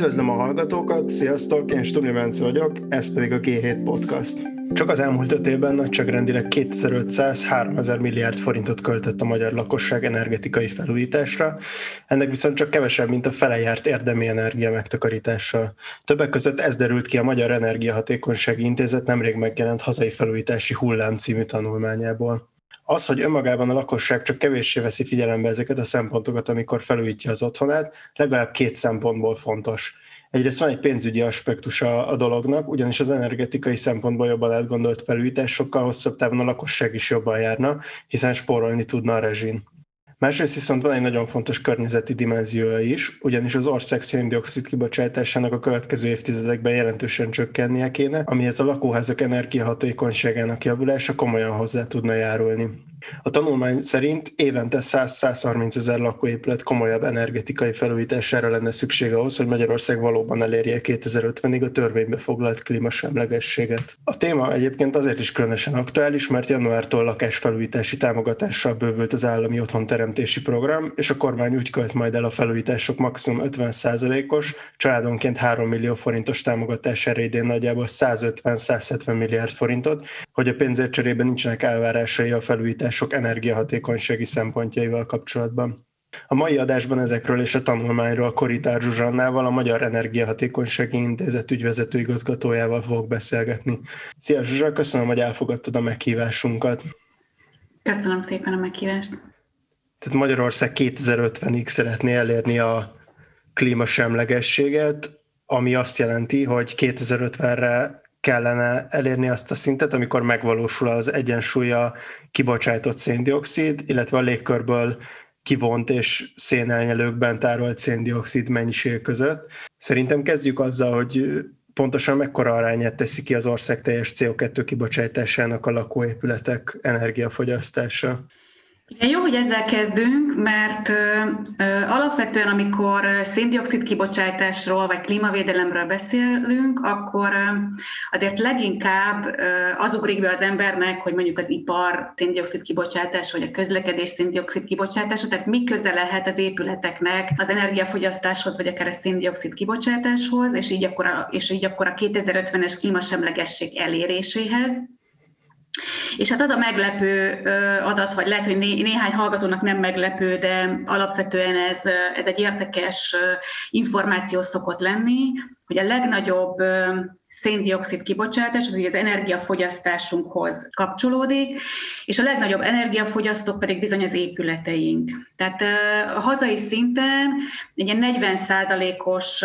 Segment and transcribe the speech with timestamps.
[0.00, 4.38] Üdvözlöm a hallgatókat, sziasztok, én Stumi Bence vagyok, ez pedig a G7 Podcast.
[4.72, 11.54] Csak az elmúlt öt évben nagyságrendileg 2500-3000 milliárd forintot költött a magyar lakosság energetikai felújításra,
[12.06, 15.74] ennek viszont csak kevesebb, mint a fele járt érdemi energia megtakarítással.
[16.04, 21.42] Többek között ez derült ki a Magyar Energiahatékonysági Intézet nemrég megjelent hazai felújítási hullám című
[21.42, 22.49] tanulmányából.
[22.92, 27.42] Az, hogy önmagában a lakosság csak kevéssé veszi figyelembe ezeket a szempontokat, amikor felújítja az
[27.42, 29.94] otthonát, legalább két szempontból fontos.
[30.30, 35.82] Egyrészt van egy pénzügyi aspektusa a dolognak, ugyanis az energetikai szempontból jobban átgondolt felújítás sokkal
[35.82, 39.62] hosszabb távon a lakosság is jobban járna, hiszen spórolni tudna a rezsin.
[40.20, 45.60] Másrészt viszont van egy nagyon fontos környezeti dimenziója is, ugyanis az ország széndiokszid kibocsátásának a
[45.60, 52.88] következő évtizedekben jelentősen csökkennie kéne, amihez a lakóházak energiahatékonyságának javulása komolyan hozzá tudna járulni.
[53.22, 60.00] A tanulmány szerint évente 100-130 ezer lakóépület komolyabb energetikai felújítására lenne szükség ahhoz, hogy Magyarország
[60.00, 63.96] valóban elérje 2050-ig a törvénybe foglalt klímasemlegességet.
[64.04, 70.40] A téma egyébként azért is különösen aktuális, mert januártól lakásfelújítási támogatással bővült az állami otthonteremtési
[70.40, 75.94] program, és a kormány úgy költ majd el a felújítások maximum 50%-os, családonként 3 millió
[75.94, 82.89] forintos támogatására idén nagyjából 150-170 milliárd forintot, hogy a pénzért cserében nincsenek elvárásai a felújítás
[82.90, 85.74] megoldások energiahatékonysági szempontjaival kapcsolatban.
[86.26, 92.82] A mai adásban ezekről és a tanulmányról Koritár Zsuzsannával, a Magyar Energiahatékonysági Intézet ügyvezető igazgatójával
[92.82, 93.80] fogok beszélgetni.
[94.18, 96.82] Szia Zsuzsa, köszönöm, hogy elfogadtad a meghívásunkat.
[97.82, 99.10] Köszönöm szépen a meghívást.
[99.98, 102.96] Tehát Magyarország 2050-ig szeretné elérni a
[103.52, 105.10] klímasemlegességet,
[105.46, 111.94] ami azt jelenti, hogy 2050-re kellene elérni azt a szintet, amikor megvalósul az egyensúly a
[112.30, 114.96] kibocsátott széndiokszid, illetve a légkörből
[115.42, 119.50] kivont és szénelnyelőkben tárolt széndiokszid mennyiség között.
[119.78, 121.44] Szerintem kezdjük azzal, hogy
[121.74, 128.24] pontosan mekkora arányát teszi ki az ország teljes CO2 kibocsátásának a lakóépületek energiafogyasztása.
[128.92, 130.94] Igen, jó, hogy ezzel kezdünk, mert ö,
[131.56, 137.56] ö, alapvetően, amikor széndiokszid kibocsátásról vagy klímavédelemről beszélünk, akkor ö,
[138.10, 139.42] azért leginkább ö,
[139.78, 144.64] az ugrik be az embernek, hogy mondjuk az ipar széndiokszid kibocsátása, vagy a közlekedés széndiokszid
[144.64, 150.70] kibocsátása, tehát mi köze lehet az épületeknek az energiafogyasztáshoz, vagy akár a széndiokszid kibocsátáshoz, és
[150.70, 154.72] így akkor a, és így akkor a 2050-es klímasemlegesség eléréséhez.
[156.16, 157.42] És hát az a meglepő
[157.84, 161.80] adat, vagy lehet, hogy né- néhány hallgatónak nem meglepő, de alapvetően ez,
[162.14, 163.16] ez egy érdekes
[163.70, 165.32] információ szokott lenni,
[165.70, 166.56] hogy a legnagyobb
[167.28, 171.60] széndiokszid kibocsátás az ugye az energiafogyasztásunkhoz kapcsolódik,
[172.04, 175.10] és a legnagyobb energiafogyasztók pedig bizony az épületeink.
[175.36, 175.62] Tehát
[176.16, 177.32] a hazai szinten
[177.74, 179.44] egy ilyen 40%-os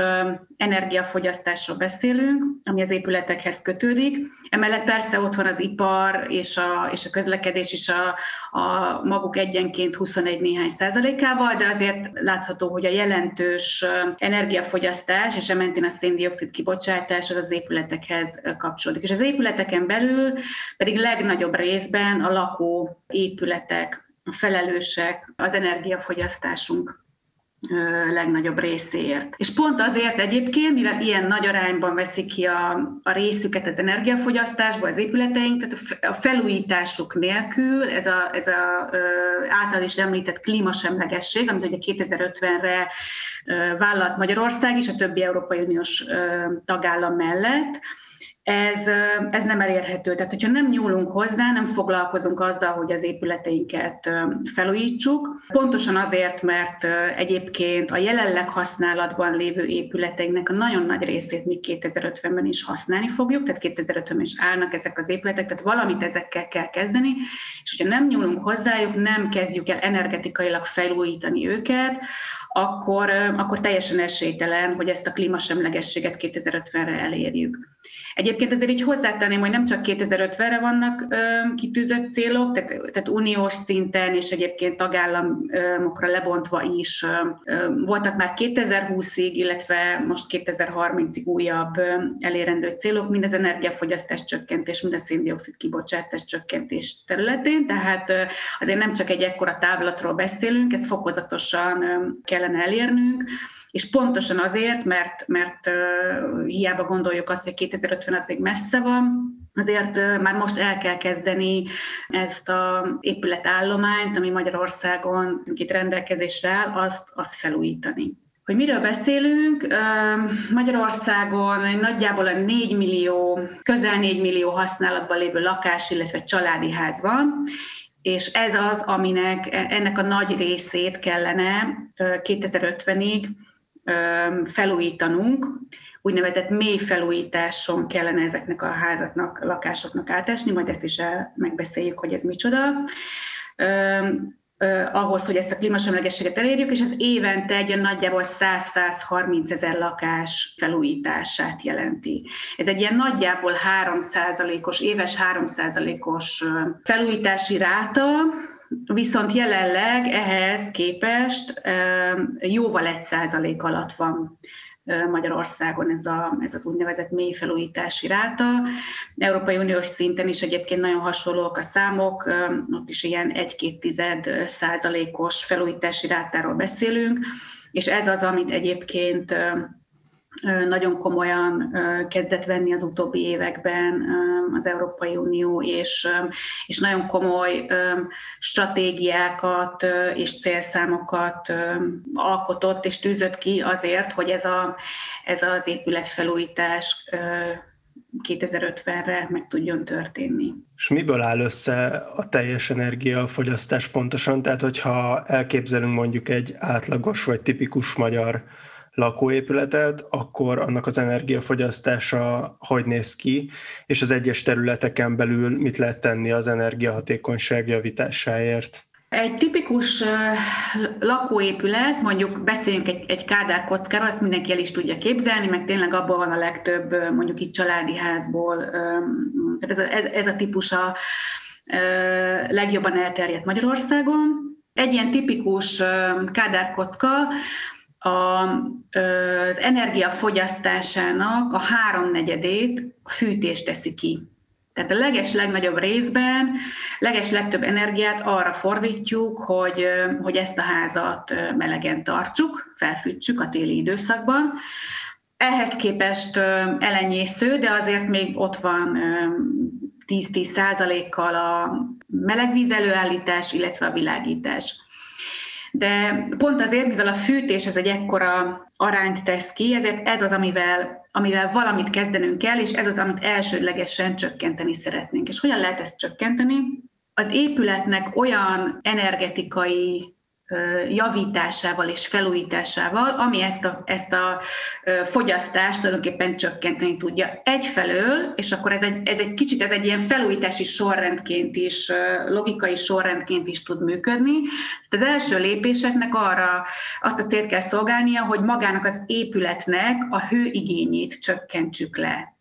[0.57, 4.17] energiafogyasztásról beszélünk, ami az épületekhez kötődik.
[4.49, 8.15] Emellett persze ott van az ipar és a, és a közlekedés is a,
[8.59, 13.85] a maguk egyenként 21 néhány százalékával, de azért látható, hogy a jelentős
[14.17, 19.03] energiafogyasztás és ementén a széndiokszid kibocsátás az az épületekhez kapcsolódik.
[19.03, 20.33] És az épületeken belül
[20.77, 27.04] pedig legnagyobb részben a lakó épületek felelősek az energiafogyasztásunk
[28.13, 29.33] legnagyobb részéért.
[29.37, 32.71] És pont azért egyébként, mivel ilyen nagy arányban veszik ki a,
[33.03, 38.89] a részüket az energiafogyasztásból az épületeink, tehát a felújításuk nélkül ez a, ez a
[39.49, 42.87] által is említett klímasemlegesség, amit ugye 2050-re
[43.77, 46.03] vállalt Magyarország is, a többi Európai Uniós
[46.65, 47.79] tagállam mellett,
[48.45, 48.87] ez,
[49.31, 50.15] ez nem elérhető.
[50.15, 54.09] Tehát, hogyha nem nyúlunk hozzá, nem foglalkozunk azzal, hogy az épületeinket
[54.53, 56.83] felújítsuk, pontosan azért, mert
[57.17, 63.43] egyébként a jelenleg használatban lévő épületeinknek a nagyon nagy részét még 2050-ben is használni fogjuk,
[63.43, 67.09] tehát 2050-ben is állnak ezek az épületek, tehát valamit ezekkel kell kezdeni,
[67.63, 71.99] és hogyha nem nyúlunk hozzájuk, nem kezdjük el energetikailag felújítani őket,
[72.47, 77.74] akkor, akkor teljesen esélytelen, hogy ezt a klímasemlegességet 2050-re elérjük.
[78.15, 81.15] Egyébként azért így hozzátenném, hogy nem csak 2050-re vannak ö,
[81.55, 87.05] kitűzött célok, tehát, tehát uniós szinten és egyébként tagállamokra lebontva is
[87.45, 94.81] ö, voltak már 2020-ig, illetve most 2030-ig újabb ö, elérendő célok, mind az energiafogyasztás csökkentés,
[94.81, 98.21] mind a széndiokszid kibocsátás csökkentés területén, tehát ö,
[98.59, 103.23] azért nem csak egy ekkora távlatról beszélünk, ezt fokozatosan ö, kellene elérnünk,
[103.75, 105.69] és pontosan azért, mert, mert
[106.45, 111.65] hiába gondoljuk azt, hogy 2050 az még messze van, azért már most el kell kezdeni
[112.07, 118.11] ezt a épületállományt, ami Magyarországon itt rendelkezésre áll, azt, azt felújítani.
[118.45, 119.67] Hogy miről beszélünk?
[120.53, 127.43] Magyarországon nagyjából a 4 millió, közel 4 millió használatban lévő lakás, illetve családi ház van,
[128.01, 133.27] és ez az, aminek ennek a nagy részét kellene 2050-ig
[134.45, 135.47] felújítanunk,
[136.01, 142.13] úgynevezett mély felújításon kellene ezeknek a házaknak, lakásoknak átesni, majd ezt is el, megbeszéljük, hogy
[142.13, 142.59] ez micsoda
[144.91, 151.61] ahhoz, hogy ezt a klímasemlegességet elérjük, és ez évente egy nagyjából 100-130 ezer lakás felújítását
[151.61, 152.27] jelenti.
[152.57, 153.53] Ez egy ilyen nagyjából
[153.85, 156.43] 3%-os, éves 3%-os
[156.83, 158.07] felújítási ráta,
[158.93, 161.61] viszont jelenleg ehhez képest
[162.39, 164.37] jóval egy százalék alatt van
[165.11, 168.45] Magyarországon ez, a, ez az úgynevezett mély felújítási ráta.
[169.17, 172.25] Európai Uniós szinten is egyébként nagyon hasonlók a számok,
[172.71, 177.19] ott is ilyen 1-2 százalékos felújítási rátáról beszélünk,
[177.71, 179.35] és ez az, amit egyébként
[180.43, 181.75] nagyon komolyan
[182.09, 184.05] kezdett venni az utóbbi években
[184.57, 186.07] az Európai Unió, és,
[186.65, 187.65] és nagyon komoly
[188.39, 189.85] stratégiákat
[190.15, 191.53] és célszámokat
[192.13, 194.75] alkotott és tűzött ki azért, hogy ez, a,
[195.25, 197.09] ez az épületfelújítás
[198.27, 200.53] 2050-re meg tudjon történni.
[200.75, 201.85] És miből áll össze
[202.15, 204.41] a teljes energiafogyasztás pontosan?
[204.41, 208.43] Tehát, hogyha elképzelünk mondjuk egy átlagos vagy tipikus magyar
[208.95, 213.49] lakóépületet, akkor annak az energiafogyasztása hogy néz ki,
[213.85, 218.85] és az egyes területeken belül mit lehet tenni az energiahatékonyság javításáért?
[219.09, 220.03] Egy tipikus
[220.99, 225.93] lakóépület, mondjuk beszéljünk egy, egy kádár kockára, azt mindenki el is tudja képzelni, meg tényleg
[225.93, 228.63] abból van a legtöbb, mondjuk itt családi házból,
[229.59, 230.95] ez a, ez, ez a típus a
[232.47, 234.17] legjobban elterjedt Magyarországon.
[234.73, 235.77] Egy ilyen tipikus
[236.31, 237.07] kádárkocka
[238.05, 238.49] a,
[238.91, 244.19] az energiafogyasztásának a háromnegyedét fűtés teszi ki.
[244.73, 246.55] Tehát a leges legnagyobb részben,
[246.99, 249.85] leges legtöbb energiát arra fordítjuk, hogy,
[250.21, 254.53] hogy ezt a házat melegen tartsuk, felfűtsük a téli időszakban.
[255.37, 256.37] Ehhez képest
[256.79, 258.97] elenyésző, de azért még ott van
[260.07, 264.84] 10-10 százalékkal a melegvíz előállítás, illetve a világítás.
[265.77, 270.31] De pont azért, mivel a fűtés ez egy ekkora arányt tesz ki, ezért ez az,
[270.31, 275.27] amivel, amivel valamit kezdenünk kell, és ez az, amit elsődlegesen csökkenteni szeretnénk.
[275.27, 276.55] És hogyan lehet ezt csökkenteni?
[277.13, 280.14] Az épületnek olyan energetikai
[280.89, 284.41] javításával és felújításával, ami ezt a, ezt a
[285.05, 287.41] fogyasztást tulajdonképpen csökkenteni tudja.
[287.43, 291.91] Egyfelől, és akkor ez egy, ez egy kicsit ez egy ilyen felújítási sorrendként is,
[292.27, 294.33] logikai sorrendként is tud működni.
[294.89, 296.65] Az első lépéseknek arra
[297.01, 302.34] azt a célt kell szolgálnia, hogy magának az épületnek a hőigényét csökkentsük le.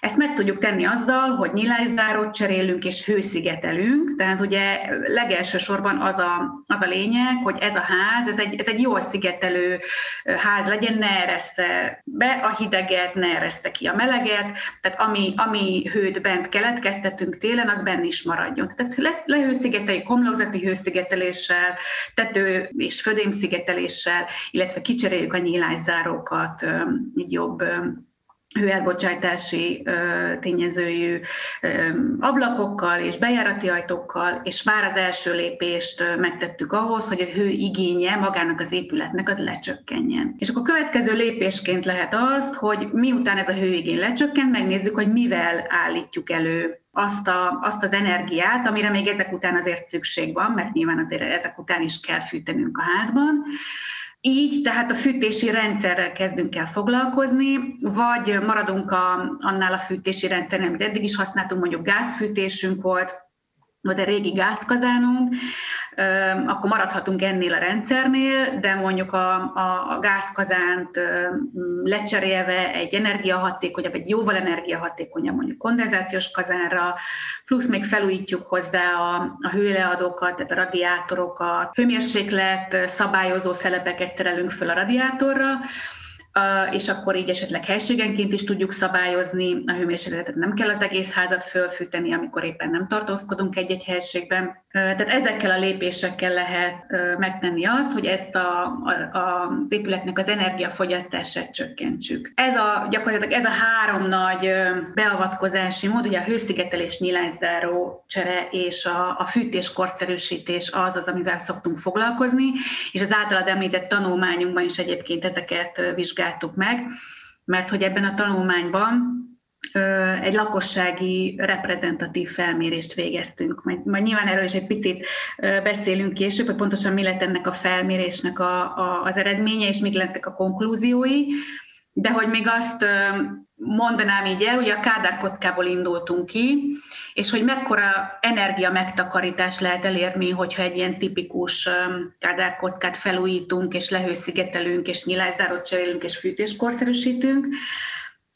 [0.00, 6.18] Ezt meg tudjuk tenni azzal, hogy nyilászárót cserélünk és hőszigetelünk, tehát ugye legelső sorban az
[6.18, 9.80] a, az a lényeg, hogy ez a ház, ez egy, ez egy jól szigetelő
[10.24, 15.88] ház legyen, ne eressze be a hideget, ne eressze ki a meleget, tehát ami, ami
[15.92, 18.66] hőt bent keletkeztetünk télen, az benne is maradjon.
[18.66, 21.76] Tehát ezt lesz, lehőszigeteljük homlokzati hőszigeteléssel,
[22.14, 26.62] tető és födémszigeteléssel, illetve kicseréljük a nyílászárókat
[27.16, 27.38] egy
[28.54, 29.86] hőelbocsátási
[30.40, 31.20] tényezőjű
[32.20, 38.16] ablakokkal és bejárati ajtókkal, és már az első lépést megtettük ahhoz, hogy a hő igénye
[38.16, 40.34] magának az épületnek az lecsökkenjen.
[40.38, 45.66] És akkor következő lépésként lehet azt, hogy miután ez a hőigény lecsökken, megnézzük, hogy mivel
[45.68, 50.72] állítjuk elő azt, a, azt az energiát, amire még ezek után azért szükség van, mert
[50.72, 53.44] nyilván azért ezek után is kell fűtenünk a házban,
[54.20, 60.68] így tehát a fűtési rendszerrel kezdünk el foglalkozni, vagy maradunk a, annál a fűtési rendszernél,
[60.68, 63.14] amit eddig is használtunk, mondjuk gázfűtésünk volt,
[63.80, 65.34] vagy a régi gázkazánunk,
[66.46, 71.00] akkor maradhatunk ennél a rendszernél, de mondjuk a, a, a gázkazánt
[71.84, 76.94] lecserélve egy energiahatékonyabb, egy jóval energiahatékonyabb mondjuk kondenzációs kazánra,
[77.44, 84.70] plusz még felújítjuk hozzá a, a hőleadókat, tehát a radiátorokat, hőmérséklet szabályozó szelepeket terelünk föl
[84.70, 85.46] a radiátorra,
[86.70, 91.44] és akkor így esetleg helységenként is tudjuk szabályozni a hőmérsékletet, nem kell az egész házat
[91.44, 94.66] fölfűteni, amikor éppen nem tartózkodunk egy-egy helységben.
[94.70, 96.86] Tehát ezekkel a lépésekkel lehet
[97.18, 102.32] megtenni azt, hogy ezt a, a, a, az épületnek az energiafogyasztását csökkentsük.
[102.34, 104.52] Ez a, gyakorlatilag ez a három nagy
[104.94, 111.38] beavatkozási mód, ugye a hőszigetelés, nyílászáró csere és a, a fűtés korszerűsítés az az, amivel
[111.38, 112.46] szoktunk foglalkozni,
[112.92, 116.86] és az általad említett tanulmányunkban is egyébként ezeket vizsgáltuk meg,
[117.44, 119.27] mert hogy ebben a tanulmányban
[120.22, 123.64] egy lakossági reprezentatív felmérést végeztünk.
[123.64, 127.52] Majd, majd nyilván erről is egy picit beszélünk később, hogy pontosan mi lett ennek a
[127.52, 131.24] felmérésnek a, a, az eredménye, és mik lettek a konklúziói,
[131.92, 132.84] de hogy még azt
[133.54, 136.76] mondanám így el, ugye a Kádár kockából indultunk ki,
[137.14, 141.68] és hogy mekkora energia megtakarítás lehet elérni, hogyha egy ilyen tipikus
[142.18, 147.46] Kádár kockát felújítunk, és lehőszigetelünk, és nyilászárot cserélünk, és fűtéskorszerűsítünk.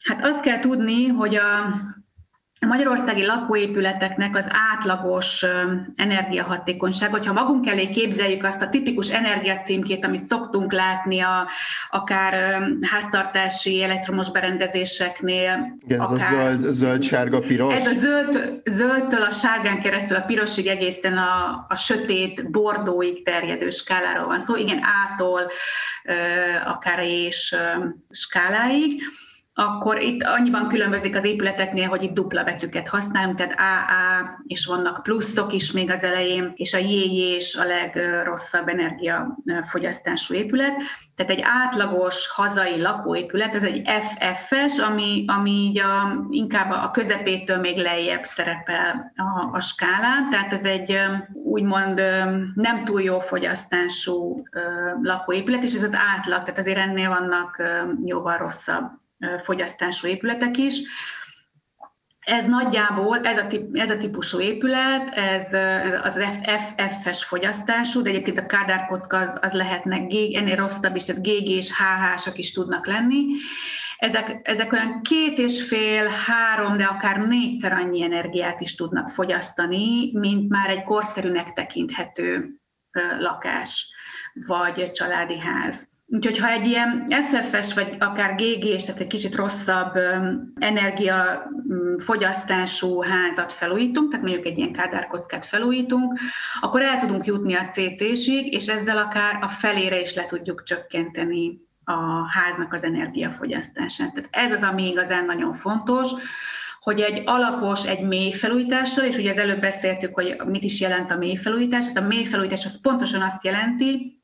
[0.03, 5.45] Hát azt kell tudni, hogy a magyarországi lakóépületeknek az átlagos
[5.95, 11.47] energiahatékonyság, hogyha magunk elé képzeljük azt a tipikus energiacímkét, amit szoktunk látni a,
[11.89, 15.77] akár háztartási elektromos berendezéseknél.
[15.85, 17.73] Igen, akár, ez a zöld, zöld, sárga, piros.
[17.73, 23.69] Ez a zöld, zöldtől a sárgán keresztül a pirosig egészen a, a sötét bordóig terjedő
[23.69, 24.45] skáláról van szó.
[24.45, 25.51] Szóval igen, ától
[26.65, 27.55] akár és
[28.09, 29.01] skáláig
[29.55, 35.03] akkor itt annyiban különbözik az épületeknél, hogy itt dupla betűket használunk, tehát AA, és vannak
[35.03, 40.73] pluszok is még az elején, és a JJ is a legrosszabb energiafogyasztású épület.
[41.15, 43.89] Tehát egy átlagos hazai lakóépület, ez egy
[44.33, 50.53] FF-es, ami, ami így a, inkább a közepétől még lejjebb szerepel a, a skálán, tehát
[50.53, 50.97] ez egy
[51.33, 52.01] úgymond
[52.55, 54.43] nem túl jó fogyasztású
[55.01, 57.61] lakóépület, és ez az átlag, tehát azért ennél vannak
[58.05, 59.01] jóval rosszabb
[59.43, 60.81] fogyasztású épületek is.
[62.19, 65.53] Ez nagyjából, ez a, ez a típusú épület, ez,
[66.03, 66.19] az
[66.89, 71.71] FF-es fogyasztású, de egyébként a kádárkocka az, az lehetnek ennél rosszabb is, tehát GG és
[71.77, 73.25] HH-sak is tudnak lenni.
[73.97, 80.11] Ezek, ezek olyan két és fél, három, de akár négyszer annyi energiát is tudnak fogyasztani,
[80.13, 82.59] mint már egy korszerűnek tekinthető
[83.19, 83.93] lakás
[84.33, 85.92] vagy családi ház.
[86.13, 89.93] Úgyhogy ha egy ilyen SFS vagy akár GG-s, tehát egy kicsit rosszabb
[90.55, 96.19] energiafogyasztású házat felújítunk, tehát mondjuk egy ilyen kádárkockát felújítunk,
[96.61, 101.61] akkor el tudunk jutni a CC-sig, és ezzel akár a felére is le tudjuk csökkenteni
[101.83, 104.13] a háznak az energiafogyasztását.
[104.13, 106.09] Tehát ez az, ami igazán nagyon fontos,
[106.79, 111.11] hogy egy alapos, egy mély felújítással, és ugye az előbb beszéltük, hogy mit is jelent
[111.11, 114.21] a mély felújítás, tehát a mély felújítás az pontosan azt jelenti,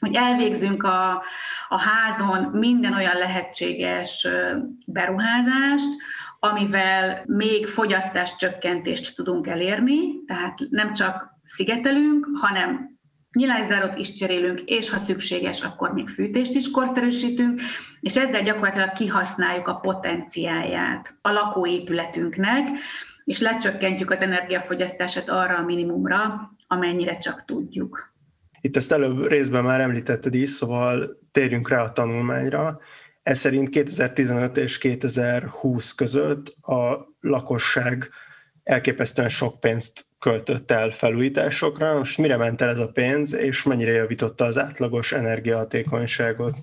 [0.00, 1.22] hogy elvégzünk a,
[1.68, 4.26] a házon minden olyan lehetséges
[4.86, 5.90] beruházást,
[6.38, 12.98] amivel még fogyasztás csökkentést tudunk elérni, tehát nem csak szigetelünk, hanem
[13.32, 17.60] nyilászárot is cserélünk, és ha szükséges, akkor még fűtést is korszerűsítünk,
[18.00, 22.68] és ezzel gyakorlatilag kihasználjuk a potenciáját a lakóépületünknek,
[23.24, 28.12] és lecsökkentjük az energiafogyasztását arra a minimumra, amennyire csak tudjuk.
[28.60, 32.80] Itt ezt előbb részben már említetted is, szóval térjünk rá a tanulmányra.
[33.22, 38.10] Ez szerint 2015 és 2020 között a lakosság
[38.62, 41.98] elképesztően sok pénzt költött el felújításokra.
[41.98, 46.56] Most mire ment el ez a pénz, és mennyire javította az átlagos energiahatékonyságot?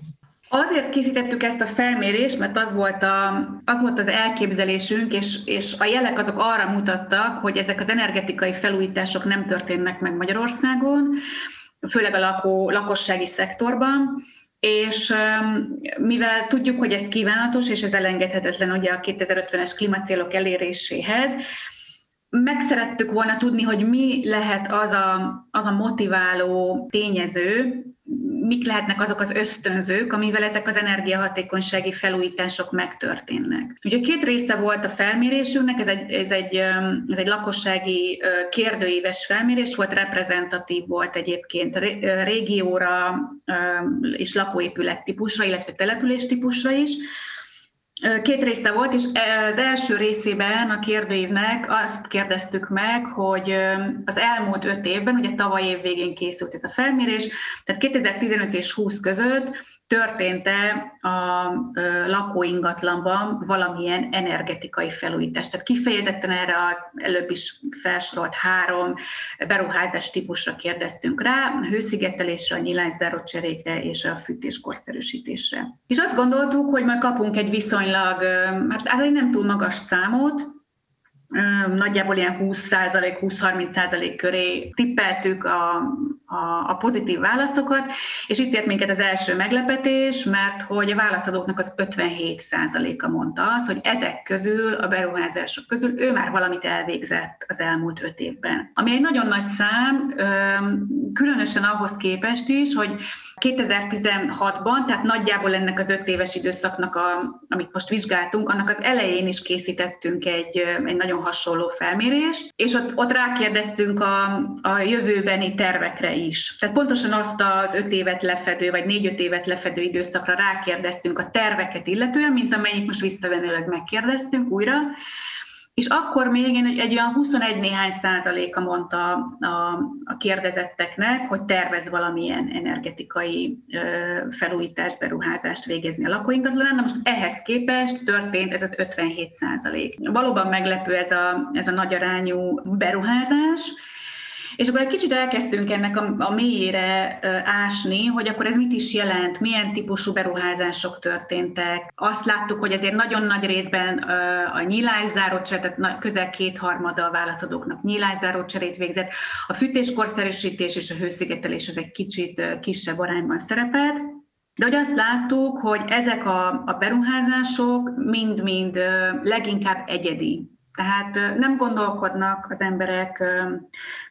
[0.50, 3.28] Azért készítettük ezt a felmérést, mert az volt, a,
[3.64, 8.52] az, volt az elképzelésünk, és, és a jelek azok arra mutattak, hogy ezek az energetikai
[8.52, 11.14] felújítások nem történnek meg Magyarországon,
[11.90, 14.22] főleg a lakó, lakossági szektorban,
[14.60, 15.14] és
[15.98, 21.32] mivel tudjuk, hogy ez kívánatos, és ez elengedhetetlen ugye a 2050-es klímacélok eléréséhez,
[22.30, 27.84] meg szerettük volna tudni, hogy mi lehet az a, az a motiváló tényező,
[28.40, 33.78] mik lehetnek azok az ösztönzők, amivel ezek az energiahatékonysági felújítások megtörténnek.
[33.84, 36.54] Ugye két része volt a felmérésünknek, ez egy, ez egy,
[37.08, 41.78] ez egy lakossági kérdőíves felmérés volt, reprezentatív volt egyébként
[42.24, 43.18] régióra
[44.16, 46.90] és lakóépület típusra, illetve település típusra is,
[48.22, 49.04] Két része volt, és
[49.50, 53.50] az első részében a kérdőívnek azt kérdeztük meg, hogy
[54.04, 57.28] az elmúlt öt évben, ugye tavaly év végén készült ez a felmérés,
[57.64, 59.50] tehát 2015 és 20 között
[59.88, 61.50] történt-e a
[62.06, 65.48] lakóingatlanban valamilyen energetikai felújítás.
[65.48, 68.94] Tehát kifejezetten erre az előbb is felsorolt három
[69.46, 75.66] beruházás típusra kérdeztünk rá, a hőszigetelésre, a nyilányzáró cserékre és a fűtés korszerűsítésre.
[75.86, 78.22] És azt gondoltuk, hogy majd kapunk egy viszonylag,
[78.68, 80.56] hát, hát nem túl magas számot,
[81.74, 85.82] nagyjából ilyen 20%, 20-30% köré tippeltük a,
[86.28, 87.84] a, a pozitív válaszokat,
[88.26, 93.66] és itt ért minket az első meglepetés, mert hogy a válaszadóknak az 57%-a mondta azt,
[93.66, 98.70] hogy ezek közül, a beruházások közül ő már valamit elvégzett az elmúlt öt évben.
[98.74, 100.14] Ami egy nagyon nagy szám,
[101.12, 103.00] különösen ahhoz képest is, hogy
[103.40, 109.26] 2016-ban, tehát nagyjából ennek az öt éves időszaknak, a, amit most vizsgáltunk, annak az elején
[109.26, 114.24] is készítettünk egy, egy nagyon hasonló felmérést, és ott, ott rákérdeztünk a,
[114.62, 116.56] a jövőbeni tervekre is.
[116.58, 121.86] Tehát pontosan azt az öt évet lefedő, vagy négy-öt évet lefedő időszakra rákérdeztünk a terveket
[121.86, 124.76] illetően, mint amennyit most visszavenőleg megkérdeztünk újra,
[125.78, 131.88] és akkor még egy, egy olyan 21 néhány százaléka mondta a, a kérdezetteknek, hogy tervez
[131.88, 133.78] valamilyen energetikai ö,
[134.30, 136.74] felújítást, beruházást végezni a lakóingatlanán.
[136.74, 140.10] Na most ehhez képest történt ez az 57 százalék.
[140.10, 143.72] Valóban meglepő ez a, ez a nagy arányú beruházás,
[144.56, 148.94] és akkor egy kicsit elkezdtünk ennek a, a mélyére ásni, hogy akkor ez mit is
[148.94, 151.92] jelent, milyen típusú beruházások történtek.
[151.94, 153.98] Azt láttuk, hogy azért nagyon nagy részben
[154.52, 159.10] a nyílászáró tehát közel kétharmada a válaszadóknak nyílászáró cserét végzett.
[159.46, 163.96] A fűtéskorszerűsítés és a hőszigetelés az egy kicsit kisebb arányban szerepelt.
[164.54, 168.78] De hogy azt láttuk, hogy ezek a, a beruházások mind-mind
[169.22, 173.22] leginkább egyedi tehát nem gondolkodnak az emberek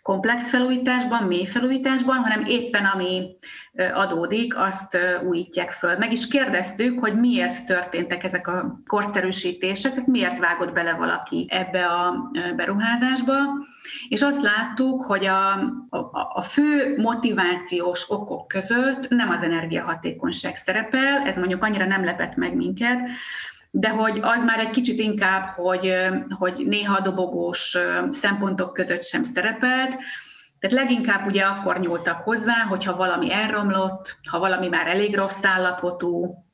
[0.02, 3.36] komplex felújításban, mély felújításban, hanem éppen ami
[3.94, 4.98] adódik, azt
[5.28, 5.98] újítják föl.
[5.98, 12.32] Meg is kérdeztük, hogy miért történtek ezek a korszerűsítések, miért vágott bele valaki ebbe a
[12.56, 13.36] beruházásba,
[14.10, 15.52] és azt láttuk, hogy a,
[15.90, 22.36] a, a fő motivációs okok között nem az energiahatékonyság szerepel, ez mondjuk annyira nem lepett
[22.36, 23.00] meg minket,
[23.72, 25.94] de hogy az már egy kicsit inkább, hogy,
[26.30, 27.78] hogy néha dobogós
[28.12, 29.98] szempontok között sem szerepelt,
[30.60, 36.46] tehát leginkább ugye akkor nyúltak hozzá, hogyha valami elromlott, ha valami már elég rossz állapotú,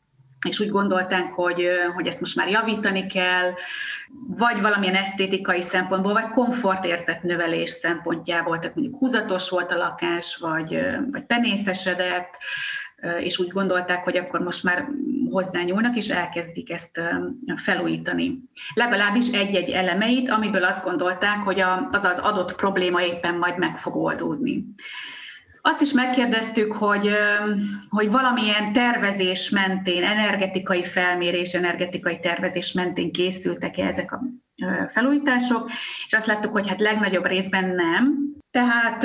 [0.47, 3.53] és úgy gondolták, hogy, hogy ezt most már javítani kell,
[4.27, 10.79] vagy valamilyen esztétikai szempontból, vagy komfortérzet növelés szempontjából, tehát mondjuk húzatos volt a lakás, vagy,
[11.07, 12.37] vagy penészesedett,
[13.19, 14.87] és úgy gondolták, hogy akkor most már
[15.29, 16.99] hozzányúlnak, és elkezdik ezt
[17.55, 18.39] felújítani.
[18.73, 21.59] Legalábbis egy-egy elemeit, amiből azt gondolták, hogy
[21.91, 24.65] az az adott probléma éppen majd meg fog oldódni.
[25.65, 27.09] Azt is megkérdeztük, hogy,
[27.89, 34.21] hogy valamilyen tervezés mentén, energetikai felmérés, energetikai tervezés mentén készültek-e ezek a
[34.87, 35.69] felújítások,
[36.07, 39.03] és azt láttuk, hogy hát legnagyobb részben nem, tehát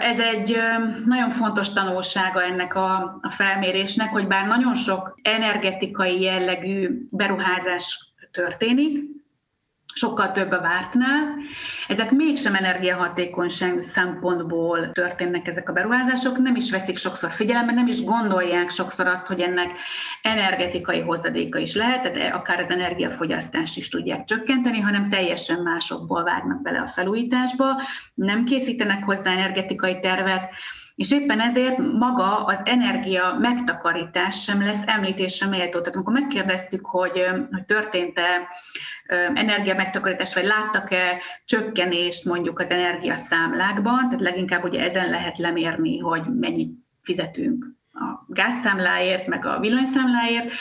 [0.00, 0.56] ez egy
[1.04, 9.04] nagyon fontos tanulsága ennek a, felmérésnek, hogy bár nagyon sok energetikai jellegű beruházás történik,
[9.94, 11.34] sokkal több a vártnál.
[11.88, 18.04] Ezek mégsem energiahatékonyság szempontból történnek ezek a beruházások, nem is veszik sokszor figyelembe, nem is
[18.04, 19.70] gondolják sokszor azt, hogy ennek
[20.22, 26.62] energetikai hozadéka is lehet, tehát akár az energiafogyasztást is tudják csökkenteni, hanem teljesen másokból vágnak
[26.62, 27.82] bele a felújításba,
[28.14, 30.50] nem készítenek hozzá energetikai tervet,
[30.94, 35.78] és éppen ezért maga az energia megtakarítás sem lesz említésre méltó.
[35.78, 38.48] Tehát amikor megkérdeztük, hogy, hogy történt-e
[39.34, 46.22] energia megtakarítás, vagy láttak-e csökkenést mondjuk az energiaszámlákban, tehát leginkább ugye ezen lehet lemérni, hogy
[46.40, 50.52] mennyit fizetünk a gázszámláért, meg a villanyszámláért,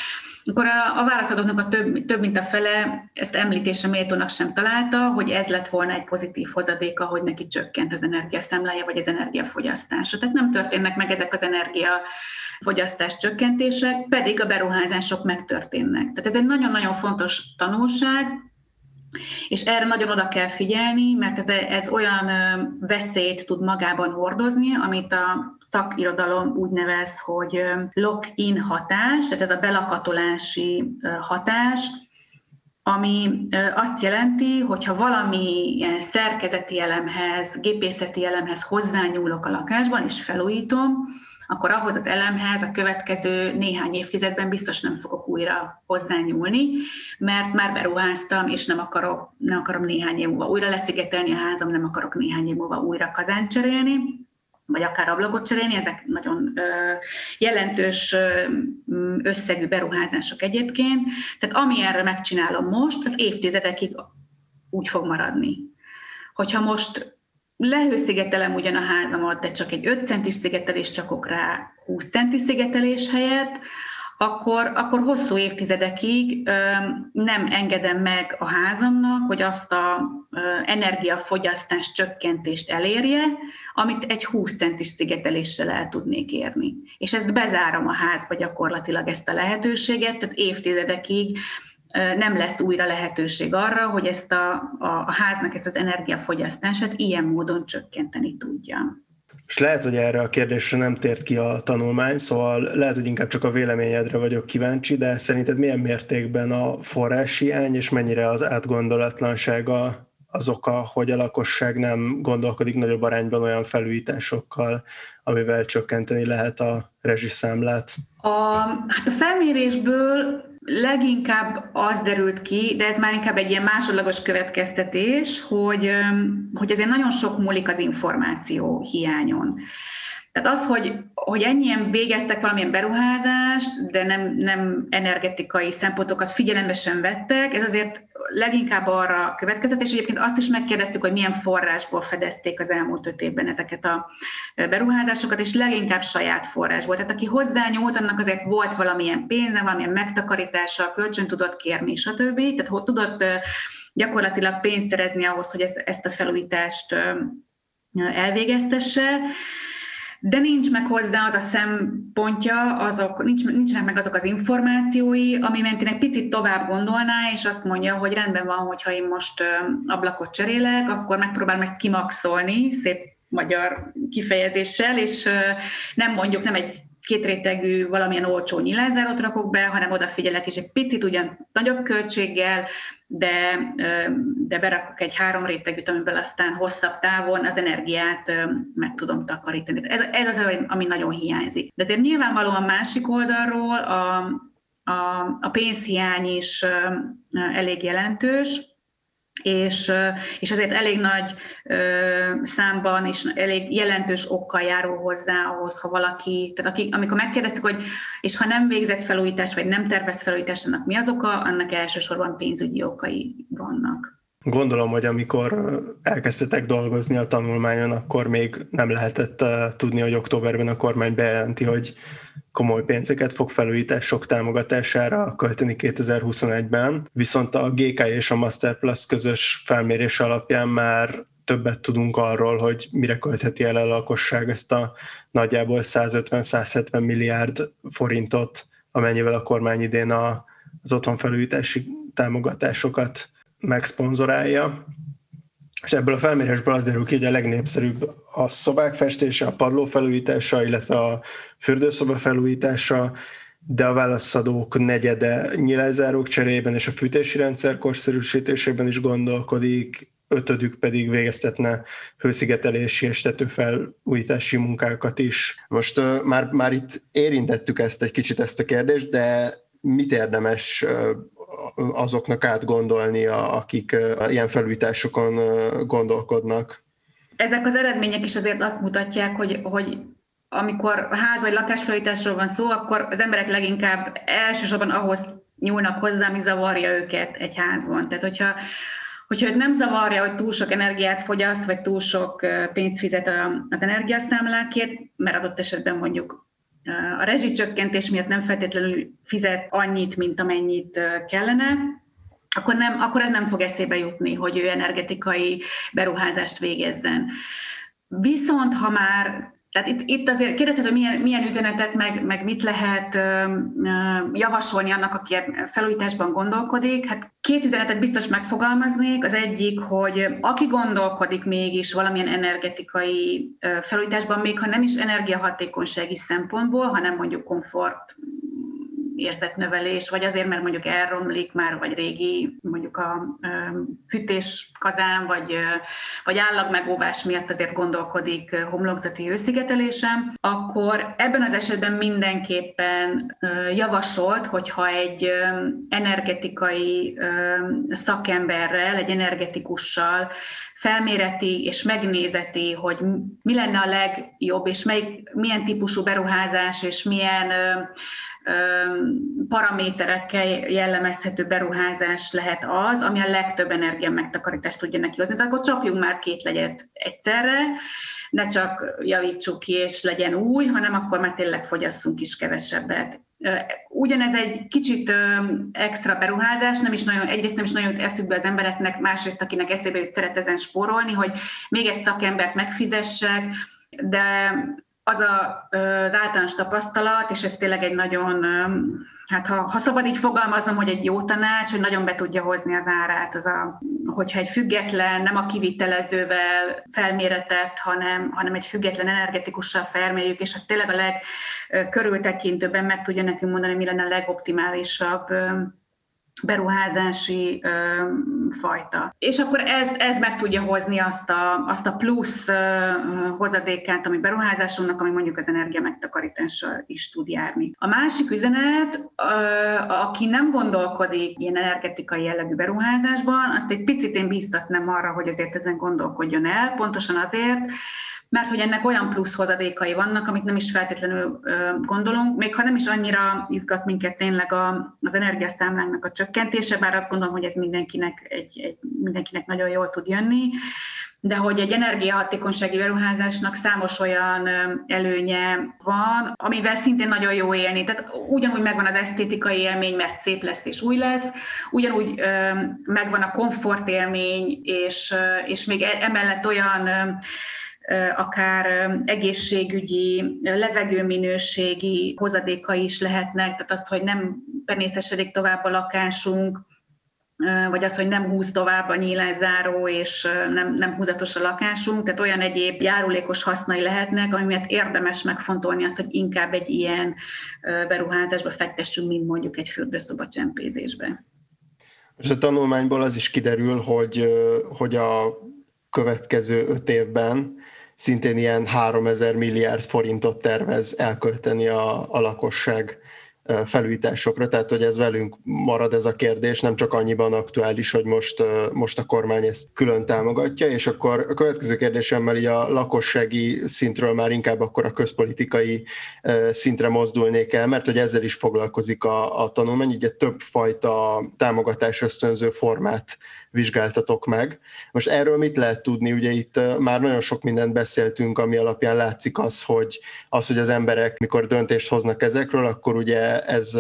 [0.46, 5.10] akkor a, a válaszadóknak a több, több mint a fele ezt említése méltónak sem találta,
[5.10, 10.18] hogy ez lett volna egy pozitív hozadéka, hogy neki csökkent az energiaszámlája vagy az energiafogyasztása.
[10.18, 11.90] Tehát nem történnek meg ezek az energia
[12.60, 16.14] fogyasztás csökkentések, pedig a beruházások megtörténnek.
[16.14, 18.51] Tehát ez egy nagyon-nagyon fontos tanulság,
[19.48, 22.28] és erre nagyon oda kell figyelni, mert ez, ez olyan
[22.80, 27.62] veszélyt tud magában hordozni, amit a szakirodalom úgy nevez, hogy
[27.94, 31.88] lock-in hatás, tehát ez a belakatolási hatás,
[32.84, 40.94] ami azt jelenti, hogy ha valamilyen szerkezeti elemhez, gépészeti elemhez hozzányúlok a lakásban, és felújítom,
[41.52, 46.68] akkor ahhoz az elemhez a következő néhány évtizedben biztos nem fogok újra hozzányúlni,
[47.18, 51.72] mert már beruháztam, és nem, akarok, nem akarom néhány év múlva újra leszigetelni a házam,
[51.72, 54.20] nem akarok néhány év múlva újra kazánt cserélni
[54.66, 56.54] vagy akár ablakot cserélni, ezek nagyon
[57.38, 58.16] jelentős
[59.22, 61.08] összegű beruházások egyébként.
[61.40, 63.96] Tehát ami erre megcsinálom most, az évtizedekig
[64.70, 65.58] úgy fog maradni.
[66.34, 67.20] Hogyha most
[67.64, 73.10] lehőszigetelem ugyan a házamat, de csak egy 5 centis szigetelést csakok rá 20 centis szigetelés
[73.12, 73.60] helyett,
[74.18, 76.50] akkor, akkor hosszú évtizedekig
[77.12, 80.10] nem engedem meg a házamnak, hogy azt a
[80.66, 83.24] energiafogyasztás csökkentést elérje,
[83.74, 86.74] amit egy 20 centis szigeteléssel el tudnék érni.
[86.98, 91.38] És ezt bezárom a házba gyakorlatilag ezt a lehetőséget, tehát évtizedekig
[91.94, 97.24] nem lesz újra lehetőség arra, hogy ezt a, a, a háznak ezt az energiafogyasztását ilyen
[97.24, 98.78] módon csökkenteni tudja.
[99.48, 103.28] És lehet, hogy erre a kérdésre nem tért ki a tanulmány, szóval lehet, hogy inkább
[103.28, 110.10] csak a véleményedre vagyok kíváncsi, de szerinted milyen mértékben a forráshiány és mennyire az átgondolatlansága
[110.28, 114.84] az oka, hogy a lakosság nem gondolkodik nagyobb arányban olyan felújításokkal,
[115.24, 117.92] amivel csökkenteni lehet a rezsiszámlát?
[118.18, 118.30] A,
[118.88, 125.42] hát a felmérésből leginkább az derült ki, de ez már inkább egy ilyen másodlagos következtetés,
[125.42, 125.92] hogy,
[126.54, 129.60] hogy azért nagyon sok múlik az információ hiányon.
[130.32, 137.02] Tehát az, hogy, hogy ennyien végeztek valamilyen beruházást, de nem, nem energetikai szempontokat figyelembe sem
[137.02, 142.60] vettek, ez azért leginkább arra következett, és egyébként azt is megkérdeztük, hogy milyen forrásból fedezték
[142.60, 144.12] az elmúlt öt évben ezeket a
[144.56, 146.96] beruházásokat, és leginkább saját forrásból.
[146.96, 152.36] Tehát aki hozzányúlt, annak azért volt valamilyen pénze, valamilyen megtakarítása, kölcsön tudott kérni, stb.
[152.36, 153.24] Tehát tudott
[153.94, 156.96] gyakorlatilag pénzt szerezni ahhoz, hogy ezt a felújítást
[157.94, 159.20] elvégeztesse
[160.24, 165.62] de nincs meg hozzá az a szempontja, azok, nincs, nincsenek meg azok az információi, ami
[165.62, 169.44] mentén egy picit tovább gondolná, és azt mondja, hogy rendben van, hogyha én most
[169.86, 175.30] ablakot cserélek, akkor megpróbálom ezt kimaxolni, szép magyar kifejezéssel, és
[175.96, 181.04] nem mondjuk nem egy kétrétegű valamilyen olcsó nyilázárót rakok be, hanem odafigyelek, és egy picit
[181.04, 182.68] ugyan nagyobb költséggel,
[183.08, 183.60] de,
[184.48, 188.32] de berakok egy három rétegűt, amiből aztán hosszabb távon az energiát
[188.76, 189.90] meg tudom takarítani.
[189.90, 191.72] Ez, ez az, ami nagyon hiányzik.
[191.76, 194.18] De azért nyilvánvalóan másik oldalról a,
[194.84, 196.66] a, a pénzhiány is
[197.54, 198.71] elég jelentős,
[199.44, 199.92] és,
[200.40, 201.34] és azért elég nagy
[202.42, 207.84] számban és elég jelentős okkal járul hozzá ahhoz, ha valaki, tehát akik, amikor megkérdeztük, hogy
[208.22, 212.38] és ha nem végzett felújítást, vagy nem tervez felújítást, annak mi az oka, annak elsősorban
[212.38, 214.21] pénzügyi okai vannak.
[214.44, 219.44] Gondolom, hogy amikor elkezdtetek dolgozni a tanulmányon, akkor még nem lehetett
[219.78, 221.94] tudni, hogy októberben a kormány bejelenti, hogy
[222.52, 230.20] komoly pénzeket fog felújítások támogatására költeni 2021-ben, viszont a GK és a Masterplus közös felmérés
[230.20, 234.94] alapján már többet tudunk arról, hogy mire költheti el a lakosság ezt a
[235.32, 243.30] nagyjából 150-170 milliárd forintot, amennyivel a kormány idén az otthonfelújítási támogatásokat
[243.62, 244.86] megszponzorálja.
[245.84, 249.86] És ebből a felmérésből az derül ki, hogy a legnépszerűbb a szobák festése, a padló
[249.86, 251.22] felújítása, illetve a
[251.58, 253.14] fürdőszoba felújítása,
[253.68, 261.10] de a válaszadók negyede nyilázárók cserében és a fűtési rendszer korszerűsítésében is gondolkodik, ötödük pedig
[261.10, 261.84] végeztetne
[262.18, 265.56] hőszigetelési és tetőfelújítási munkákat is.
[265.68, 270.86] Most uh, már, már itt érintettük ezt egy kicsit ezt a kérdést, de mit érdemes
[271.94, 273.96] azoknak átgondolni, akik
[274.30, 275.36] ilyen felújításokon
[275.88, 276.84] gondolkodnak.
[277.36, 279.98] Ezek az eredmények is azért azt mutatják, hogy, hogy
[280.50, 286.40] amikor ház vagy lakásfelújításról van szó, akkor az emberek leginkább elsősorban ahhoz nyúlnak hozzá, ami
[286.40, 288.08] zavarja őket egy házban.
[288.08, 288.54] Tehát, hogyha,
[289.28, 293.28] hogyha nem zavarja, hogy túl sok energiát fogyaszt, vagy túl sok pénzt fizet
[293.70, 296.50] az energiaszámlákért, mert adott esetben mondjuk
[297.20, 301.78] a rezsicsökkentés miatt nem feltétlenül fizet annyit, mint amennyit kellene,
[302.56, 305.64] akkor, nem, akkor ez nem fog eszébe jutni, hogy ő energetikai
[305.94, 307.30] beruházást végezzen.
[308.08, 312.64] Viszont ha már tehát itt, itt azért kérdezted, hogy milyen, milyen üzenetet, meg, meg mit
[312.64, 313.90] lehet ö, ö,
[314.34, 315.36] javasolni annak, aki
[315.68, 317.08] felújításban gondolkodik.
[317.08, 319.24] Hát két üzenetet biztos megfogalmaznék.
[319.26, 323.50] Az egyik, hogy aki gondolkodik mégis valamilyen energetikai
[323.82, 328.16] felújításban, még ha nem is energiahatékonysági szempontból, hanem mondjuk komfort
[329.22, 333.38] érzetnövelés, vagy azért, mert mondjuk elromlik már, vagy régi mondjuk a
[334.08, 335.56] fűtéskazán, vagy,
[336.24, 343.38] vagy állagmegóvás miatt azért gondolkodik homlokzati hőszigetelésem, akkor ebben az esetben mindenképpen
[343.76, 345.32] javasolt, hogyha egy
[345.90, 347.20] energetikai
[347.90, 350.32] szakemberrel, egy energetikussal
[350.82, 352.98] felméreti és megnézeti, hogy
[353.42, 357.52] mi lenne a legjobb, és melyik, milyen típusú beruházás és milyen
[359.48, 365.36] paraméterekkel jellemezhető beruházás lehet az, ami a legtöbb energia megtakarítást tudja neki hozni.
[365.36, 367.58] Tehát akkor csapjunk már két legyet egyszerre,
[368.30, 373.20] ne csak javítsuk ki és legyen új, hanem akkor már tényleg fogyasszunk is kevesebbet.
[373.90, 375.14] Ugyanez egy kicsit
[375.72, 379.72] extra beruházás, nem is nagyon, egyrészt nem is nagyon jut eszükbe az embereknek, másrészt akinek
[379.72, 381.32] eszébe jut szeret ezen spórolni, hogy
[381.70, 383.44] még egy szakembert megfizessek,
[383.90, 384.54] de
[385.04, 388.46] az a, az általános tapasztalat, és ez tényleg egy nagyon
[389.32, 392.76] hát ha, ha szabad így fogalmaznom, hogy egy jó tanács, hogy nagyon be tudja hozni
[392.76, 399.08] az árát, az a, hogyha egy független, nem a kivitelezővel felméretett, hanem, hanem egy független
[399.08, 400.96] energetikussal felmérjük, és az tényleg a
[401.70, 405.28] legkörültekintőbben meg tudja nekünk mondani, mi lenne a legoptimálisabb
[406.44, 407.70] beruházási ö,
[408.62, 409.16] fajta.
[409.20, 412.90] És akkor ez, ez meg tudja hozni azt a, azt a plusz ö,
[413.38, 417.72] hozadékát, ami beruházásunknak, ami mondjuk az energia megtakarítással is tud járni.
[417.78, 419.24] A másik üzenet, ö,
[419.88, 425.56] aki nem gondolkodik ilyen energetikai jellegű beruházásban, azt egy picit én bíztatnám arra, hogy azért
[425.56, 427.60] ezen gondolkodjon el, pontosan azért,
[428.32, 431.40] mert hogy ennek olyan plusz hozadékai vannak, amit nem is feltétlenül
[431.82, 436.96] gondolunk, még ha nem is annyira izgat minket tényleg a, az energiaszámlánknak a csökkentése, bár
[436.96, 440.50] azt gondolom, hogy ez mindenkinek, egy, egy, mindenkinek nagyon jól tud jönni,
[441.20, 444.50] de hogy egy energiahatékonysági beruházásnak számos olyan
[444.88, 447.84] előnye van, amivel szintén nagyon jó élni.
[447.84, 451.28] Tehát ugyanúgy megvan az esztétikai élmény, mert szép lesz és új lesz,
[451.72, 452.22] ugyanúgy
[452.84, 455.14] megvan a komfortélmény, és,
[455.46, 456.90] és még e, emellett olyan
[458.16, 466.60] akár egészségügyi, levegőminőségi hozadékai is lehetnek, tehát az, hogy nem penészesedik tovább a lakásunk,
[467.70, 472.20] vagy az, hogy nem húz tovább a nyílászáró, és nem, nem húzatos a lakásunk, tehát
[472.20, 477.16] olyan egyéb járulékos hasznai lehetnek, ami miatt érdemes megfontolni azt, hogy inkább egy ilyen
[477.62, 481.26] beruházásba fektessünk, mint mondjuk egy fürdőszoba csempézésbe.
[482.18, 484.30] És a tanulmányból az is kiderül, hogy,
[484.78, 485.38] hogy a
[485.90, 487.56] következő öt évben
[488.02, 492.98] szintén ilyen 3000 milliárd forintot tervez elkölteni a, a lakosság
[493.66, 498.44] felújításokra, tehát hogy ez velünk marad ez a kérdés, nem csak annyiban aktuális, hogy most,
[498.72, 504.14] most a kormány ezt külön támogatja, és akkor a következő kérdésemmel így a lakossági szintről
[504.14, 505.84] már inkább akkor a közpolitikai
[506.52, 512.02] szintre mozdulnék el, mert hogy ezzel is foglalkozik a, a tanulmány, ugye több fajta támogatás
[512.02, 513.18] ösztönző formát
[513.52, 514.60] vizsgáltatok meg.
[514.92, 516.12] Most erről mit lehet tudni?
[516.12, 520.70] Ugye itt már nagyon sok mindent beszéltünk, ami alapján látszik az, hogy, az, hogy az
[520.70, 523.78] emberek, mikor döntést hoznak ezekről, akkor ugye ez,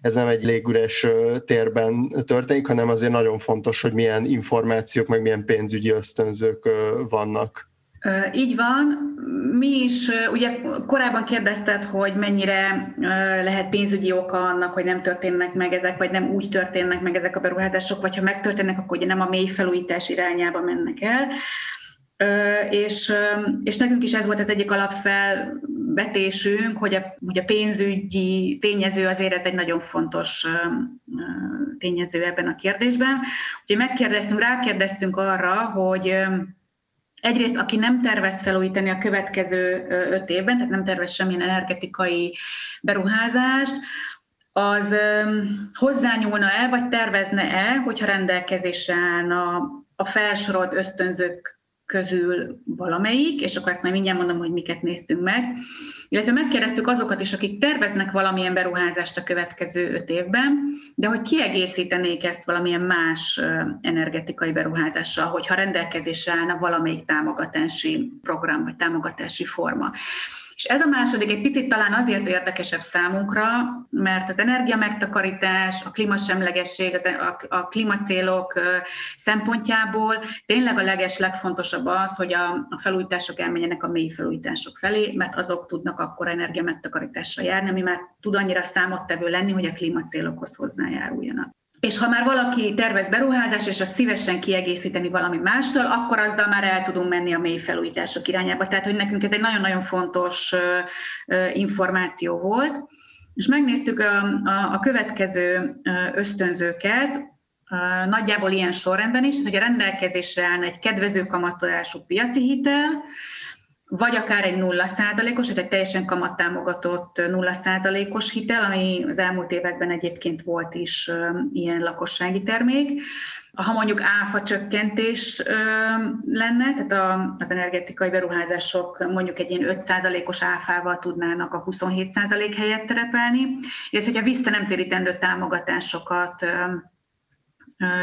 [0.00, 1.06] ez nem egy légüres
[1.44, 6.68] térben történik, hanem azért nagyon fontos, hogy milyen információk, meg milyen pénzügyi ösztönzők
[7.08, 7.71] vannak.
[8.32, 9.10] Így van.
[9.58, 12.94] Mi is, ugye korábban kérdezted, hogy mennyire
[13.42, 17.36] lehet pénzügyi oka annak, hogy nem történnek meg ezek, vagy nem úgy történnek meg ezek
[17.36, 21.28] a beruházások, vagy ha megtörténnek, akkor ugye nem a mély felújítás irányába mennek el.
[22.70, 23.12] És,
[23.64, 29.34] és nekünk is ez volt az egyik alapfelvetésünk, hogy a, hogy a pénzügyi tényező azért
[29.34, 30.46] ez egy nagyon fontos
[31.78, 33.20] tényező ebben a kérdésben.
[33.60, 36.14] Úgyhogy megkérdeztünk, rákérdeztünk arra, hogy
[37.22, 42.36] Egyrészt, aki nem tervez felújítani a következő öt évben, tehát nem tervez semmilyen energetikai
[42.80, 43.74] beruházást,
[44.52, 44.96] az
[45.74, 53.72] hozzányúlna el, vagy tervezne el, hogyha rendelkezésre állna a felsorolt ösztönzők közül valamelyik, és akkor
[53.72, 55.44] ezt majd mindjárt mondom, hogy miket néztünk meg.
[56.08, 60.58] Illetve megkérdeztük azokat is, akik terveznek valamilyen beruházást a következő öt évben,
[60.94, 63.40] de hogy kiegészítenék ezt valamilyen más
[63.80, 69.92] energetikai beruházással, hogyha rendelkezésre állna valamelyik támogatási program vagy támogatási forma.
[70.54, 73.44] És ez a második egy picit talán azért érdekesebb számunkra,
[73.90, 78.60] mert az energia megtakarítás, a klímasemlegesség, a, a klímacélok
[79.16, 85.12] szempontjából tényleg a leges, legfontosabb az, hogy a, a felújítások elmenjenek a mély felújítások felé,
[85.16, 89.72] mert azok tudnak akkor energia megtakarításra járni, ami már tud annyira számottevő lenni, hogy a
[89.72, 91.61] klímacélokhoz hozzájáruljanak.
[91.86, 96.64] És ha már valaki tervez beruházás, és azt szívesen kiegészíteni valami mással, akkor azzal már
[96.64, 98.68] el tudunk menni a mély felújítások irányába.
[98.68, 100.54] Tehát, hogy nekünk ez egy nagyon-nagyon fontos
[101.52, 102.76] információ volt.
[103.34, 105.74] és megnéztük a, a, a következő
[106.14, 107.20] ösztönzőket,
[108.08, 113.04] nagyjából ilyen sorrendben is, hogy a rendelkezésre állna egy kedvező kamatolású piaci hitel,
[113.96, 120.42] vagy akár egy 0%-os, tehát egy teljesen kamattámogatott 0%-os hitel, ami az elmúlt években egyébként
[120.42, 121.10] volt is
[121.52, 123.00] ilyen lakossági termék.
[123.54, 125.42] Ha mondjuk áfa csökkentés
[126.24, 133.40] lenne, tehát az energetikai beruházások mondjuk egy ilyen 5%-os áfával tudnának a 27% helyett szerepelni,
[133.90, 136.46] illetve hogyha visszanemtérítendő támogatásokat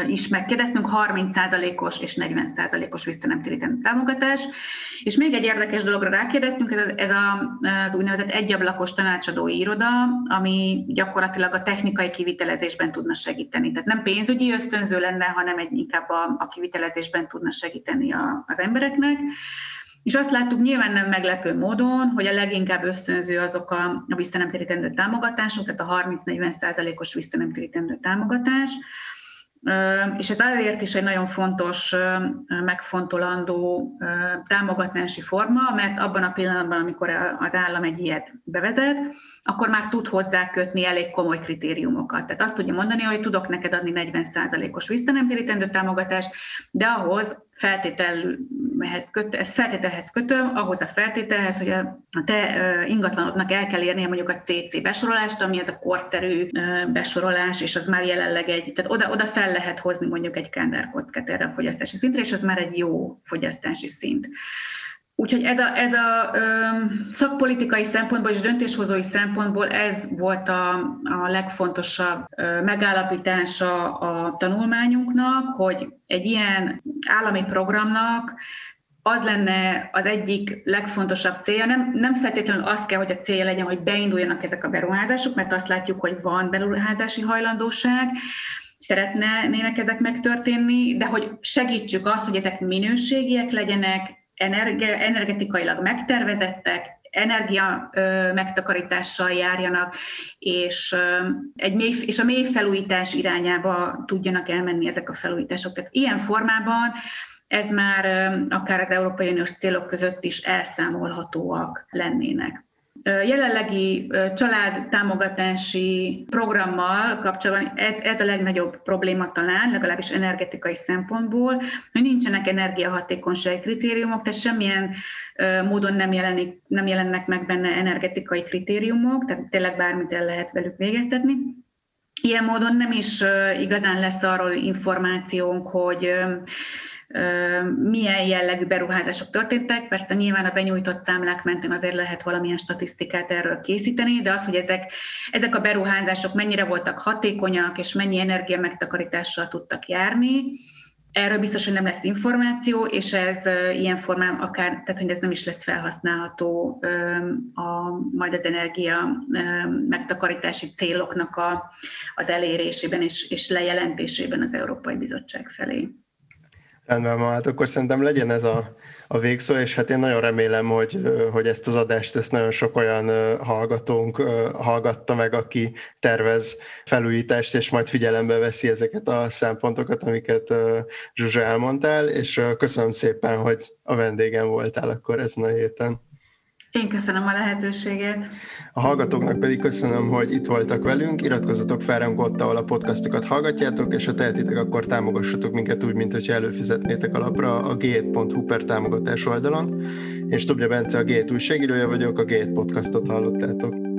[0.08, 4.40] is megkérdeztünk, 30%-os és 40%-os visszanemtérítendő támogatás.
[5.02, 9.88] És még egy érdekes dologra rákérdeztünk, ez, ez a, az úgynevezett egyablakos tanácsadói iroda,
[10.28, 13.72] ami gyakorlatilag a technikai kivitelezésben tudna segíteni.
[13.72, 18.58] Tehát nem pénzügyi ösztönző lenne, hanem egy inkább a, a kivitelezésben tudna segíteni a, az
[18.58, 19.18] embereknek.
[20.02, 24.90] És azt láttuk nyilván nem meglepő módon, hogy a leginkább ösztönző azok a, a visszanemtérítendő
[24.90, 28.70] támogatások, tehát a 30-40%-os visszanemtérítendő támogatás,
[30.18, 31.94] és ez azért is egy nagyon fontos,
[32.64, 33.90] megfontolandó
[34.46, 38.98] támogatási forma, mert abban a pillanatban, amikor az állam egy ilyet bevezet,
[39.42, 42.26] akkor már tud hozzá kötni elég komoly kritériumokat.
[42.26, 46.30] Tehát azt tudja mondani, hogy tudok neked adni 40%-os visszanemtérítendő támogatást,
[46.70, 53.66] de ahhoz feltételhez köt, ezt feltételhez kötöm, ahhoz a feltételhez, hogy a te ingatlanodnak el
[53.66, 56.48] kell érnie mondjuk a CC besorolást, ami ez a korszerű
[56.92, 61.28] besorolás, és az már jelenleg egy, tehát oda, oda fel lehet hozni mondjuk egy kánderkockát
[61.28, 64.28] erre a fogyasztási szintre, és az már egy jó fogyasztási szint.
[65.20, 66.40] Úgyhogy ez a, ez a ö,
[67.10, 70.70] szakpolitikai szempontból és döntéshozói szempontból ez volt a,
[71.04, 78.34] a legfontosabb ö, megállapítása a tanulmányunknak, hogy egy ilyen állami programnak
[79.02, 81.66] az lenne az egyik legfontosabb célja.
[81.66, 85.52] Nem, nem feltétlenül az kell, hogy a célja legyen, hogy beinduljanak ezek a beruházások, mert
[85.52, 88.08] azt látjuk, hogy van beruházási hajlandóság,
[88.78, 98.32] szeretnének ezek megtörténni, de hogy segítsük azt, hogy ezek minőségiek legyenek, energetikailag megtervezettek, energia ö,
[98.32, 99.94] megtakarítással járjanak,
[100.38, 100.96] és,
[101.56, 105.72] egy mély, és a mély felújítás irányába tudjanak elmenni ezek a felújítások.
[105.72, 106.92] Tehát ilyen formában
[107.46, 112.64] ez már akár az Európai Uniós célok között is elszámolhatóak lennének
[113.02, 122.46] jelenlegi családtámogatási programmal kapcsolatban ez, ez a legnagyobb probléma talán, legalábbis energetikai szempontból, hogy nincsenek
[122.46, 124.94] energiahatékonysági kritériumok, tehát semmilyen
[125.64, 130.76] módon nem, jelenik, nem jelennek meg benne energetikai kritériumok, tehát tényleg bármit el lehet velük
[130.76, 131.32] végeztetni.
[132.22, 133.24] Ilyen módon nem is
[133.60, 136.10] igazán lesz arról információnk, hogy
[137.76, 139.88] milyen jellegű beruházások történtek.
[139.88, 144.54] Persze nyilván a benyújtott számlák mentén azért lehet valamilyen statisztikát erről készíteni, de az, hogy
[144.54, 144.92] ezek,
[145.30, 150.42] ezek a beruházások mennyire voltak hatékonyak, és mennyi energia megtakarítással tudtak járni,
[151.12, 153.46] Erről biztos, hogy nem lesz információ, és ez
[153.76, 156.80] ilyen formán akár, tehát hogy ez nem is lesz felhasználható
[157.54, 159.24] a, majd az energia
[159.88, 161.70] megtakarítási céloknak a,
[162.14, 165.88] az elérésében és, és lejelentésében az Európai Bizottság felé.
[166.90, 168.76] Rendben van, hát akkor szerintem legyen ez a,
[169.06, 170.98] a végszó, és hát én nagyon remélem, hogy,
[171.32, 174.16] hogy ezt az adást ezt nagyon sok olyan hallgatónk
[174.54, 180.54] hallgatta meg, aki tervez felújítást, és majd figyelembe veszi ezeket a szempontokat, amiket
[181.14, 186.09] Zsuzsa elmondtál, és köszönöm szépen, hogy a vendégem voltál akkor ezen a héten.
[186.72, 188.30] Én köszönöm a lehetőséget.
[188.72, 191.22] A hallgatóknak pedig köszönöm, hogy itt voltak velünk.
[191.22, 195.94] Iratkozzatok fel ránk ott, ahol a podcastokat hallgatjátok, és ha tehetitek, akkor támogassatok minket úgy,
[195.94, 199.82] mint hogyha előfizetnétek alapra a g7.hu per támogatás oldalon.
[200.28, 203.89] Én Stubja Bence, a G7 újságírója vagyok, a G7 podcastot hallottátok.